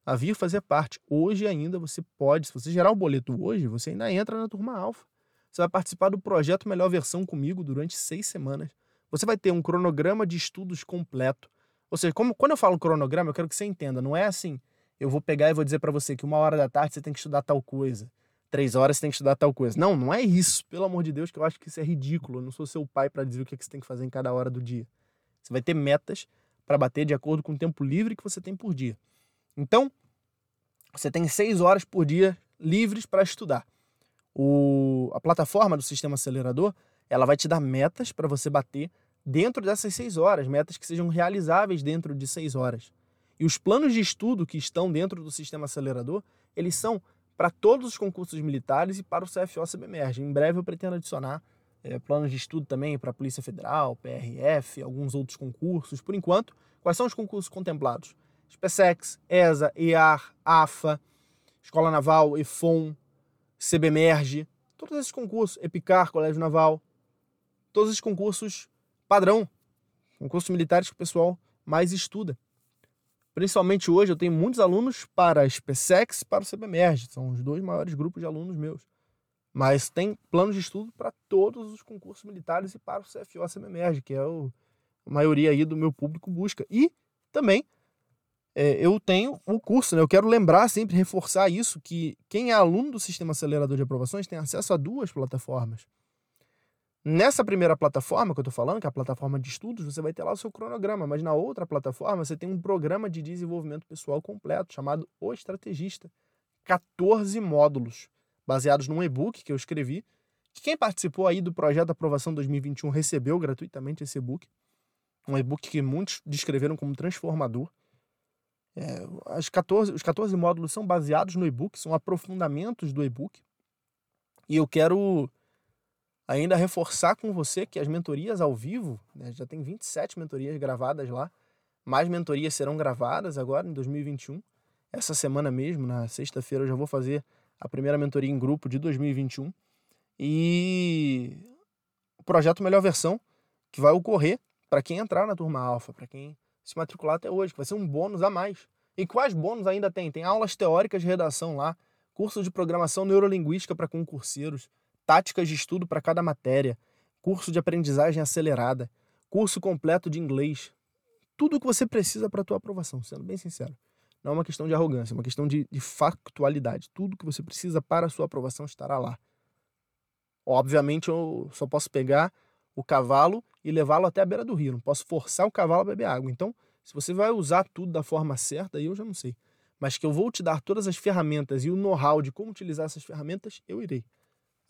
a 0.05 0.15
vir 0.15 0.35
fazer 0.35 0.61
parte. 0.61 0.99
Hoje 1.09 1.47
ainda 1.47 1.79
você 1.79 2.03
pode, 2.15 2.47
se 2.47 2.53
você 2.53 2.71
gerar 2.71 2.91
o 2.91 2.95
boleto 2.95 3.43
hoje, 3.43 3.67
você 3.67 3.89
ainda 3.89 4.11
entra 4.11 4.37
na 4.37 4.47
turma 4.47 4.77
alfa. 4.77 5.03
Você 5.51 5.63
vai 5.63 5.67
participar 5.67 6.09
do 6.09 6.19
projeto 6.19 6.69
Melhor 6.69 6.89
Versão 6.89 7.25
comigo 7.25 7.63
durante 7.63 7.97
seis 7.97 8.27
semanas. 8.27 8.69
Você 9.09 9.25
vai 9.25 9.35
ter 9.35 9.51
um 9.51 9.63
cronograma 9.63 10.27
de 10.27 10.37
estudos 10.37 10.83
completo. 10.83 11.49
Ou 11.89 11.97
seja, 11.97 12.13
como, 12.13 12.35
quando 12.35 12.51
eu 12.51 12.57
falo 12.57 12.77
cronograma, 12.77 13.31
eu 13.31 13.33
quero 13.33 13.49
que 13.49 13.55
você 13.55 13.65
entenda. 13.65 13.99
Não 13.99 14.15
é 14.15 14.25
assim, 14.25 14.61
eu 14.99 15.09
vou 15.09 15.19
pegar 15.19 15.49
e 15.49 15.53
vou 15.53 15.65
dizer 15.65 15.79
para 15.79 15.91
você 15.91 16.15
que 16.15 16.23
uma 16.23 16.37
hora 16.37 16.55
da 16.55 16.69
tarde 16.69 16.93
você 16.93 17.01
tem 17.01 17.11
que 17.11 17.19
estudar 17.19 17.41
tal 17.41 17.59
coisa. 17.63 18.09
Três 18.51 18.75
horas 18.75 18.97
você 18.97 19.01
tem 19.01 19.09
que 19.09 19.15
estudar 19.15 19.35
tal 19.35 19.53
coisa. 19.53 19.79
Não, 19.79 19.95
não 19.95 20.13
é 20.13 20.21
isso. 20.21 20.63
Pelo 20.65 20.83
amor 20.83 21.03
de 21.03 21.11
Deus, 21.11 21.31
que 21.31 21.39
eu 21.39 21.43
acho 21.43 21.59
que 21.59 21.69
isso 21.69 21.79
é 21.79 21.83
ridículo. 21.83 22.39
Eu 22.39 22.43
não 22.43 22.51
sou 22.51 22.67
seu 22.67 22.85
pai 22.85 23.09
para 23.09 23.23
dizer 23.23 23.41
o 23.41 23.45
que, 23.45 23.55
é 23.55 23.57
que 23.57 23.65
você 23.65 23.71
tem 23.71 23.79
que 23.79 23.87
fazer 23.87 24.05
em 24.05 24.09
cada 24.09 24.31
hora 24.31 24.49
do 24.49 24.61
dia. 24.61 24.85
Você 25.41 25.51
vai 25.51 25.61
ter 25.61 25.73
metas 25.73 26.27
para 26.67 26.77
bater 26.77 27.05
de 27.05 27.13
acordo 27.13 27.41
com 27.41 27.53
o 27.53 27.57
tempo 27.57 27.83
livre 27.83 28.15
que 28.15 28.23
você 28.23 28.39
tem 28.39 28.55
por 28.55 28.73
dia. 28.73 28.95
Então, 29.57 29.91
você 30.93 31.09
tem 31.09 31.27
seis 31.27 31.61
horas 31.61 31.83
por 31.83 32.05
dia 32.05 32.37
livres 32.59 33.05
para 33.05 33.23
estudar 33.23 33.65
o, 34.33 35.11
a 35.13 35.19
plataforma 35.19 35.75
do 35.75 35.83
sistema 35.83 36.15
acelerador 36.15 36.73
ela 37.09 37.25
vai 37.25 37.35
te 37.35 37.47
dar 37.47 37.59
metas 37.59 38.11
para 38.11 38.27
você 38.27 38.49
bater 38.49 38.89
dentro 39.25 39.63
dessas 39.63 39.93
seis 39.93 40.15
horas, 40.17 40.47
metas 40.47 40.77
que 40.77 40.87
sejam 40.87 41.09
realizáveis 41.09 41.83
dentro 41.83 42.15
de 42.15 42.25
seis 42.25 42.55
horas. 42.55 42.91
E 43.37 43.45
os 43.45 43.57
planos 43.57 43.93
de 43.93 43.99
estudo 43.99 44.45
que 44.45 44.57
estão 44.57 44.91
dentro 44.91 45.21
do 45.21 45.29
sistema 45.29 45.65
acelerador, 45.65 46.23
eles 46.55 46.75
são 46.75 47.01
para 47.41 47.49
todos 47.49 47.87
os 47.87 47.97
concursos 47.97 48.39
militares 48.39 48.99
e 48.99 49.03
para 49.03 49.25
o 49.25 49.27
CFO 49.27 49.63
CBMERG. 49.65 50.21
Em 50.21 50.31
breve 50.31 50.59
eu 50.59 50.63
pretendo 50.63 50.97
adicionar 50.97 51.41
é, 51.83 51.97
planos 51.97 52.29
de 52.29 52.37
estudo 52.37 52.67
também 52.67 52.99
para 52.99 53.09
a 53.09 53.13
Polícia 53.15 53.41
Federal, 53.41 53.95
PRF, 53.95 54.79
alguns 54.83 55.15
outros 55.15 55.37
concursos. 55.37 56.01
Por 56.01 56.13
enquanto, 56.13 56.55
quais 56.81 56.95
são 56.95 57.07
os 57.07 57.15
concursos 57.15 57.49
contemplados? 57.49 58.15
SpaceX, 58.47 59.19
ESA, 59.27 59.71
EAR, 59.75 60.35
AFA, 60.45 61.01
Escola 61.63 61.89
Naval, 61.89 62.37
EFON, 62.37 62.95
CBMERG, 63.57 64.47
todos 64.77 64.95
esses 64.99 65.11
concursos, 65.11 65.57
EPICAR, 65.63 66.11
Colégio 66.11 66.39
Naval, 66.39 66.79
todos 67.73 67.89
esses 67.89 68.01
concursos 68.01 68.69
padrão, 69.07 69.49
concursos 70.19 70.51
militares 70.51 70.89
que 70.89 70.93
o 70.93 70.97
pessoal 70.97 71.39
mais 71.65 71.91
estuda. 71.91 72.37
Principalmente 73.33 73.89
hoje 73.89 74.11
eu 74.11 74.15
tenho 74.15 74.31
muitos 74.31 74.59
alunos 74.59 75.05
para 75.15 75.41
a 75.41 75.49
SpaceX 75.49 76.21
e 76.21 76.25
para 76.25 76.43
o 76.43 76.47
CBMERG, 76.47 77.07
são 77.09 77.29
os 77.29 77.41
dois 77.41 77.63
maiores 77.63 77.93
grupos 77.93 78.21
de 78.21 78.25
alunos 78.25 78.55
meus. 78.55 78.85
Mas 79.53 79.89
tem 79.89 80.17
plano 80.29 80.53
de 80.53 80.59
estudo 80.59 80.91
para 80.93 81.13
todos 81.27 81.71
os 81.71 81.81
concursos 81.81 82.23
militares 82.23 82.73
e 82.73 82.79
para 82.79 83.01
o 83.01 83.05
CFO 83.05 83.47
CMMERG, 83.47 84.01
que 84.01 84.13
é 84.13 84.23
o, 84.23 84.51
a 85.05 85.09
maioria 85.09 85.51
aí 85.51 85.65
do 85.65 85.75
meu 85.75 85.91
público 85.91 86.29
busca. 86.29 86.65
E 86.69 86.91
também 87.31 87.65
é, 88.53 88.85
eu 88.85 88.99
tenho 88.99 89.39
o 89.45 89.59
curso, 89.59 89.95
né? 89.95 90.01
Eu 90.01 90.07
quero 90.07 90.27
lembrar 90.27 90.69
sempre, 90.69 90.95
reforçar 90.95 91.49
isso, 91.49 91.79
que 91.79 92.17
quem 92.27 92.51
é 92.51 92.53
aluno 92.53 92.91
do 92.91 92.99
Sistema 92.99 93.31
Acelerador 93.31 93.77
de 93.77 93.83
Aprovações 93.83 94.27
tem 94.27 94.37
acesso 94.37 94.73
a 94.73 94.77
duas 94.77 95.11
plataformas. 95.11 95.87
Nessa 97.03 97.43
primeira 97.43 97.75
plataforma 97.75 98.33
que 98.33 98.39
eu 98.39 98.43
estou 98.43 98.53
falando, 98.53 98.79
que 98.79 98.85
é 98.85 98.89
a 98.89 98.91
plataforma 98.91 99.39
de 99.39 99.49
estudos, 99.49 99.83
você 99.83 100.01
vai 100.01 100.13
ter 100.13 100.23
lá 100.23 100.33
o 100.33 100.37
seu 100.37 100.51
cronograma, 100.51 101.07
mas 101.07 101.23
na 101.23 101.33
outra 101.33 101.65
plataforma 101.65 102.23
você 102.23 102.37
tem 102.37 102.47
um 102.47 102.61
programa 102.61 103.09
de 103.09 103.23
desenvolvimento 103.23 103.87
pessoal 103.87 104.21
completo 104.21 104.71
chamado 104.71 105.09
O 105.19 105.33
Estrategista. 105.33 106.11
14 106.63 107.39
módulos, 107.39 108.07
baseados 108.45 108.87
num 108.87 109.01
e-book 109.01 109.43
que 109.43 109.51
eu 109.51 109.55
escrevi. 109.55 110.05
Que 110.53 110.61
quem 110.61 110.77
participou 110.77 111.25
aí 111.25 111.41
do 111.41 111.51
projeto 111.51 111.89
Aprovação 111.89 112.33
2021 112.35 112.89
recebeu 112.89 113.39
gratuitamente 113.39 114.03
esse 114.03 114.19
e-book. 114.19 114.47
Um 115.27 115.35
e-book 115.35 115.69
que 115.69 115.81
muitos 115.81 116.21
descreveram 116.23 116.77
como 116.77 116.95
transformador. 116.95 117.71
É, 118.75 119.07
as 119.25 119.49
14, 119.49 119.91
os 119.91 120.03
14 120.03 120.35
módulos 120.35 120.71
são 120.71 120.85
baseados 120.85 121.35
no 121.35 121.47
e-book, 121.47 121.79
são 121.79 121.95
aprofundamentos 121.95 122.93
do 122.93 123.03
e-book. 123.03 123.41
E 124.47 124.55
eu 124.55 124.67
quero 124.67 125.29
ainda 126.31 126.55
reforçar 126.55 127.15
com 127.15 127.33
você 127.33 127.65
que 127.65 127.79
as 127.79 127.87
mentorias 127.87 128.39
ao 128.39 128.55
vivo, 128.55 128.99
né, 129.13 129.31
já 129.33 129.45
tem 129.45 129.61
27 129.61 130.17
mentorias 130.17 130.57
gravadas 130.57 131.09
lá, 131.09 131.29
mais 131.83 132.07
mentorias 132.07 132.55
serão 132.55 132.77
gravadas 132.77 133.37
agora 133.37 133.67
em 133.67 133.73
2021. 133.73 134.41
Essa 134.93 135.13
semana 135.13 135.51
mesmo, 135.51 135.85
na 135.85 136.07
sexta-feira, 136.07 136.63
eu 136.63 136.67
já 136.69 136.75
vou 136.75 136.87
fazer 136.87 137.23
a 137.59 137.67
primeira 137.67 137.97
mentoria 137.97 138.29
em 138.29 138.39
grupo 138.39 138.69
de 138.69 138.79
2021. 138.79 139.51
E 140.17 141.37
o 142.17 142.23
projeto 142.23 142.63
Melhor 142.63 142.81
Versão, 142.81 143.19
que 143.71 143.81
vai 143.81 143.91
ocorrer 143.91 144.39
para 144.69 144.81
quem 144.81 144.99
entrar 144.99 145.27
na 145.27 145.35
turma 145.35 145.59
alfa, 145.59 145.93
para 145.93 146.07
quem 146.07 146.37
se 146.63 146.77
matricular 146.77 147.15
até 147.15 147.29
hoje, 147.29 147.53
que 147.53 147.57
vai 147.57 147.65
ser 147.65 147.73
um 147.73 147.85
bônus 147.85 148.21
a 148.21 148.29
mais. 148.29 148.69
E 148.95 149.05
quais 149.05 149.33
bônus 149.33 149.67
ainda 149.67 149.91
tem? 149.91 150.11
Tem 150.11 150.23
aulas 150.23 150.55
teóricas 150.55 151.01
de 151.01 151.07
redação 151.07 151.57
lá, 151.57 151.75
curso 152.13 152.41
de 152.43 152.51
programação 152.51 153.03
neurolinguística 153.03 153.75
para 153.75 153.87
concurseiros, 153.87 154.69
táticas 155.11 155.49
de 155.49 155.55
estudo 155.55 155.85
para 155.85 156.01
cada 156.01 156.23
matéria, 156.23 156.77
curso 157.21 157.51
de 157.51 157.59
aprendizagem 157.59 158.21
acelerada, 158.21 158.89
curso 159.29 159.59
completo 159.59 160.09
de 160.09 160.17
inglês. 160.17 160.71
Tudo 161.35 161.57
o 161.57 161.59
que 161.59 161.65
você 161.65 161.85
precisa 161.85 162.29
para 162.29 162.43
a 162.43 162.45
tua 162.45 162.55
aprovação, 162.55 163.03
sendo 163.03 163.21
bem 163.21 163.35
sincero. 163.35 163.75
Não 164.23 164.31
é 164.31 164.35
uma 164.35 164.45
questão 164.45 164.69
de 164.69 164.73
arrogância, 164.73 165.13
é 165.13 165.15
uma 165.15 165.23
questão 165.23 165.45
de, 165.45 165.67
de 165.69 165.81
factualidade. 165.81 166.89
Tudo 166.93 167.17
que 167.17 167.25
você 167.25 167.43
precisa 167.43 167.81
para 167.81 168.05
a 168.05 168.09
sua 168.09 168.25
aprovação 168.25 168.65
estará 168.65 168.97
lá. 168.97 169.19
Obviamente, 170.45 171.09
eu 171.09 171.49
só 171.51 171.67
posso 171.67 171.91
pegar 171.91 172.31
o 172.73 172.81
cavalo 172.81 173.43
e 173.65 173.69
levá-lo 173.69 174.05
até 174.05 174.21
a 174.21 174.25
beira 174.25 174.45
do 174.45 174.53
rio. 174.53 174.71
Não 174.71 174.79
posso 174.79 175.05
forçar 175.05 175.45
o 175.45 175.51
cavalo 175.51 175.81
a 175.81 175.85
beber 175.85 176.05
água. 176.05 176.31
Então, 176.31 176.55
se 176.85 176.93
você 176.93 177.13
vai 177.13 177.31
usar 177.31 177.67
tudo 177.73 177.91
da 177.91 178.01
forma 178.01 178.37
certa, 178.37 178.77
aí 178.77 178.85
eu 178.85 178.95
já 178.95 179.03
não 179.03 179.13
sei. 179.13 179.35
Mas 179.77 179.97
que 179.97 180.05
eu 180.05 180.13
vou 180.13 180.31
te 180.31 180.41
dar 180.41 180.61
todas 180.61 180.87
as 180.87 180.95
ferramentas 180.95 181.65
e 181.65 181.69
o 181.69 181.75
know-how 181.75 182.21
de 182.21 182.31
como 182.31 182.49
utilizar 182.49 182.85
essas 182.85 183.03
ferramentas, 183.03 183.61
eu 183.67 183.83
irei. 183.83 184.05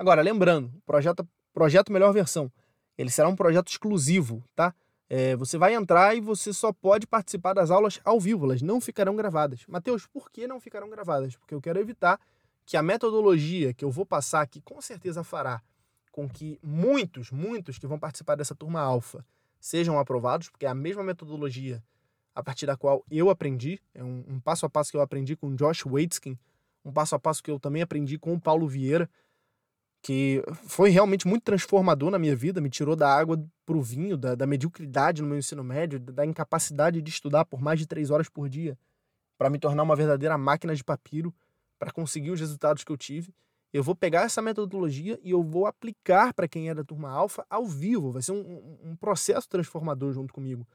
Agora, 0.02 0.24
lembrando, 0.24 0.74
projeto, 0.84 1.30
projeto 1.54 1.92
Melhor 1.92 2.12
Versão, 2.12 2.52
ele 2.98 3.12
será 3.12 3.30
um 3.30 3.36
projeto 3.36 3.68
exclusivo, 3.68 4.44
tá? 4.56 4.74
É, 5.08 5.36
você 5.36 5.60
vai 5.60 5.76
entrar 5.76 6.18
e 6.18 6.20
você 6.20 6.52
só 6.52 6.74
pode 6.74 7.06
participar 7.06 7.54
das 7.54 7.70
aulas 7.70 8.02
ao 8.04 8.20
vivo, 8.20 8.46
elas 8.46 8.64
não 8.64 8.82
ficarão 8.82 9.16
gravadas. 9.16 9.64
Mateus, 9.68 10.08
por 10.08 10.32
que 10.32 10.48
não 10.48 10.60
ficarão 10.60 10.90
gravadas? 10.90 11.36
Porque 11.36 11.54
eu 11.54 11.62
quero 11.62 11.78
evitar 11.78 12.20
que 12.66 12.76
a 12.76 12.82
metodologia 12.82 13.76
que 13.76 13.86
eu 13.86 13.92
vou 13.92 14.04
passar 14.04 14.42
aqui 14.42 14.60
com 14.60 14.82
certeza 14.82 15.24
fará 15.24 15.62
com 16.12 16.28
que 16.28 16.58
muitos, 16.64 17.30
muitos 17.30 17.78
que 17.78 17.86
vão 17.86 18.00
participar 18.00 18.34
dessa 18.34 18.56
turma 18.56 18.82
alfa 18.82 19.24
sejam 19.60 20.00
aprovados, 20.00 20.50
porque 20.50 20.66
é 20.66 20.70
a 20.70 20.74
mesma 20.74 21.04
metodologia 21.04 21.84
a 22.34 22.42
partir 22.42 22.66
da 22.66 22.76
qual 22.76 23.06
eu 23.12 23.30
aprendi, 23.30 23.80
é 23.94 24.04
um, 24.04 24.26
um 24.28 24.40
passo 24.40 24.66
a 24.66 24.70
passo 24.70 24.90
que 24.90 24.98
eu 24.98 25.02
aprendi 25.02 25.36
com 25.36 25.56
Josh 25.56 25.86
Waitzkin, 25.86 26.40
um 26.84 26.92
passo 26.92 27.14
a 27.14 27.20
passo 27.20 27.44
que 27.44 27.52
eu 27.52 27.60
também 27.60 27.84
aprendi 27.84 28.18
com 28.18 28.34
o 28.34 28.42
Paulo 28.42 28.68
Vieira, 28.68 29.08
que 30.02 30.44
foi 30.64 30.90
realmente 30.90 31.28
muito 31.28 31.44
transformador 31.44 32.10
na 32.10 32.18
minha 32.18 32.36
vida, 32.36 32.60
me 32.60 32.70
tirou 32.70 32.96
da 32.96 33.08
água 33.08 33.44
para 33.66 33.78
o 33.78 33.82
vinho, 33.82 34.18
da, 34.18 34.34
da, 34.34 34.48
mediocridade 34.48 35.22
no 35.22 35.28
meu 35.28 35.38
ensino 35.38 35.64
médio, 35.64 36.00
da 36.00 36.26
incapacidade 36.26 37.02
de 37.02 37.10
estudar 37.10 37.46
por 37.46 37.62
mais 37.62 37.80
de 37.80 37.86
três 37.86 38.10
horas 38.10 38.28
por 38.28 38.50
dia, 38.50 38.78
para 39.38 39.50
me 39.50 39.60
tornar 39.60 39.84
uma 39.84 39.96
verdadeira 39.96 40.38
máquina 40.38 40.76
de 40.76 40.84
papiro, 40.84 41.34
para 41.78 41.92
conseguir 41.92 42.32
os 42.32 42.40
resultados 42.40 42.84
que 42.84 42.92
eu 42.92 42.98
tive. 42.98 43.34
Eu 43.72 43.84
vou 43.84 43.96
pegar 43.96 44.24
essa 44.24 44.42
metodologia 44.42 45.20
e 45.24 45.32
eu 45.32 45.42
vou 45.42 45.66
aplicar 45.66 46.34
para 46.34 46.48
quem 46.48 46.70
é 46.70 46.76
da 46.76 46.84
turma 46.84 47.10
alfa 47.10 47.46
ao 47.50 47.66
vivo. 47.66 48.12
Vai 48.12 48.22
ser 48.22 48.34
um, 48.34 48.78
um 48.84 48.96
processo 48.96 49.48
transformador 49.48 50.12
junto 50.14 50.34
comigo. 50.34 50.68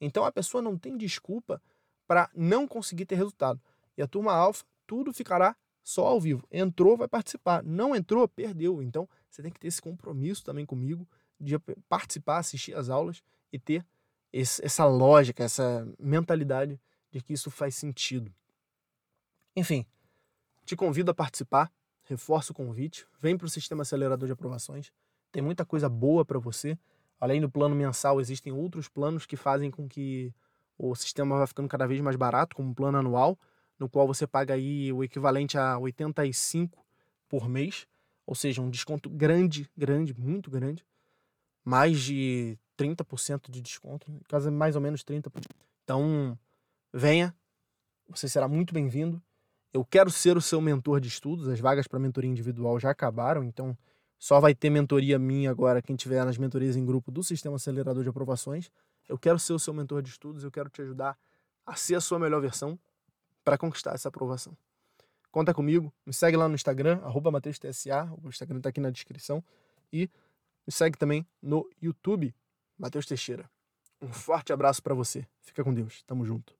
Então 0.00 0.24
a 0.24 0.32
pessoa 0.32 0.60
não 0.60 0.76
tem 0.76 0.96
desculpa 0.96 1.62
para 2.08 2.28
não 2.34 2.66
conseguir 2.66 3.06
ter 3.06 3.14
resultado. 3.14 3.60
E 3.96 4.02
a 4.02 4.06
turma 4.06 4.32
alfa, 4.32 4.64
tudo 4.86 5.12
ficará 5.12 5.54
só 5.82 6.06
ao 6.06 6.20
vivo. 6.20 6.46
Entrou, 6.50 6.96
vai 6.96 7.08
participar. 7.08 7.62
Não 7.62 7.94
entrou, 7.94 8.26
perdeu. 8.28 8.82
Então 8.82 9.08
você 9.28 9.42
tem 9.42 9.50
que 9.50 9.58
ter 9.58 9.68
esse 9.68 9.80
compromisso 9.80 10.44
também 10.44 10.66
comigo 10.66 11.08
de 11.38 11.58
participar, 11.88 12.38
assistir 12.38 12.74
às 12.74 12.88
aulas 12.88 13.22
e 13.52 13.58
ter 13.58 13.84
esse, 14.32 14.64
essa 14.64 14.84
lógica, 14.84 15.42
essa 15.42 15.86
mentalidade 15.98 16.80
de 17.10 17.20
que 17.20 17.32
isso 17.32 17.50
faz 17.50 17.74
sentido. 17.74 18.32
Enfim, 19.56 19.84
te 20.64 20.76
convido 20.76 21.10
a 21.10 21.14
participar 21.14 21.72
reforço 22.10 22.52
o 22.52 22.54
convite, 22.54 23.06
vem 23.20 23.38
para 23.38 23.46
o 23.46 23.48
sistema 23.48 23.82
acelerador 23.82 24.26
de 24.26 24.32
aprovações. 24.32 24.92
Tem 25.30 25.40
muita 25.40 25.64
coisa 25.64 25.88
boa 25.88 26.24
para 26.24 26.40
você. 26.40 26.76
Além 27.20 27.40
do 27.40 27.48
plano 27.48 27.74
mensal, 27.74 28.20
existem 28.20 28.52
outros 28.52 28.88
planos 28.88 29.26
que 29.26 29.36
fazem 29.36 29.70
com 29.70 29.88
que 29.88 30.34
o 30.76 30.94
sistema 30.96 31.38
vá 31.38 31.46
ficando 31.46 31.68
cada 31.68 31.86
vez 31.86 32.00
mais 32.00 32.16
barato, 32.16 32.56
como 32.56 32.70
um 32.70 32.74
plano 32.74 32.98
anual, 32.98 33.38
no 33.80 33.88
qual 33.88 34.06
você 34.06 34.26
paga 34.26 34.52
aí 34.52 34.92
o 34.92 35.02
equivalente 35.02 35.56
a 35.56 35.78
85 35.78 36.84
por 37.26 37.48
mês, 37.48 37.86
ou 38.26 38.34
seja, 38.34 38.60
um 38.60 38.68
desconto 38.68 39.08
grande, 39.08 39.68
grande, 39.74 40.12
muito 40.12 40.50
grande, 40.50 40.84
mais 41.64 41.98
de 41.98 42.58
30% 42.78 43.50
de 43.50 43.62
desconto, 43.62 44.06
quase 44.28 44.50
mais 44.50 44.76
ou 44.76 44.82
menos 44.82 45.02
30%. 45.02 45.30
Então, 45.82 46.38
venha, 46.92 47.34
você 48.06 48.28
será 48.28 48.46
muito 48.46 48.74
bem-vindo. 48.74 49.20
Eu 49.72 49.84
quero 49.84 50.10
ser 50.10 50.36
o 50.36 50.40
seu 50.40 50.60
mentor 50.60 51.00
de 51.00 51.08
estudos. 51.08 51.48
As 51.48 51.58
vagas 51.58 51.88
para 51.88 51.98
mentoria 51.98 52.30
individual 52.30 52.78
já 52.78 52.90
acabaram, 52.90 53.42
então 53.42 53.76
só 54.18 54.40
vai 54.40 54.54
ter 54.54 54.68
mentoria 54.68 55.18
minha 55.18 55.50
agora 55.50 55.80
quem 55.80 55.96
tiver 55.96 56.22
nas 56.24 56.36
mentorias 56.36 56.76
em 56.76 56.84
grupo 56.84 57.10
do 57.10 57.22
Sistema 57.22 57.56
Acelerador 57.56 58.02
de 58.02 58.10
Aprovações. 58.10 58.70
Eu 59.08 59.18
quero 59.18 59.38
ser 59.38 59.54
o 59.54 59.58
seu 59.58 59.72
mentor 59.72 60.02
de 60.02 60.10
estudos, 60.10 60.44
eu 60.44 60.50
quero 60.50 60.68
te 60.68 60.82
ajudar 60.82 61.16
a 61.64 61.74
ser 61.76 61.94
a 61.94 62.00
sua 62.00 62.18
melhor 62.18 62.40
versão 62.40 62.78
para 63.50 63.58
conquistar 63.58 63.96
essa 63.96 64.08
aprovação. 64.08 64.56
Conta 65.32 65.52
comigo, 65.52 65.92
me 66.06 66.12
segue 66.12 66.36
lá 66.36 66.48
no 66.48 66.54
Instagram, 66.54 67.00
MatheusTSA, 67.32 68.08
o 68.22 68.28
Instagram 68.28 68.58
está 68.58 68.68
aqui 68.68 68.78
na 68.78 68.90
descrição, 68.90 69.42
e 69.92 70.08
me 70.64 70.72
segue 70.72 70.96
também 70.96 71.26
no 71.42 71.68
YouTube, 71.82 72.32
Matheus 72.78 73.06
Teixeira. 73.06 73.50
Um 74.00 74.12
forte 74.12 74.52
abraço 74.52 74.80
para 74.80 74.94
você. 74.94 75.26
Fica 75.40 75.64
com 75.64 75.74
Deus. 75.74 76.04
Tamo 76.04 76.24
junto. 76.24 76.59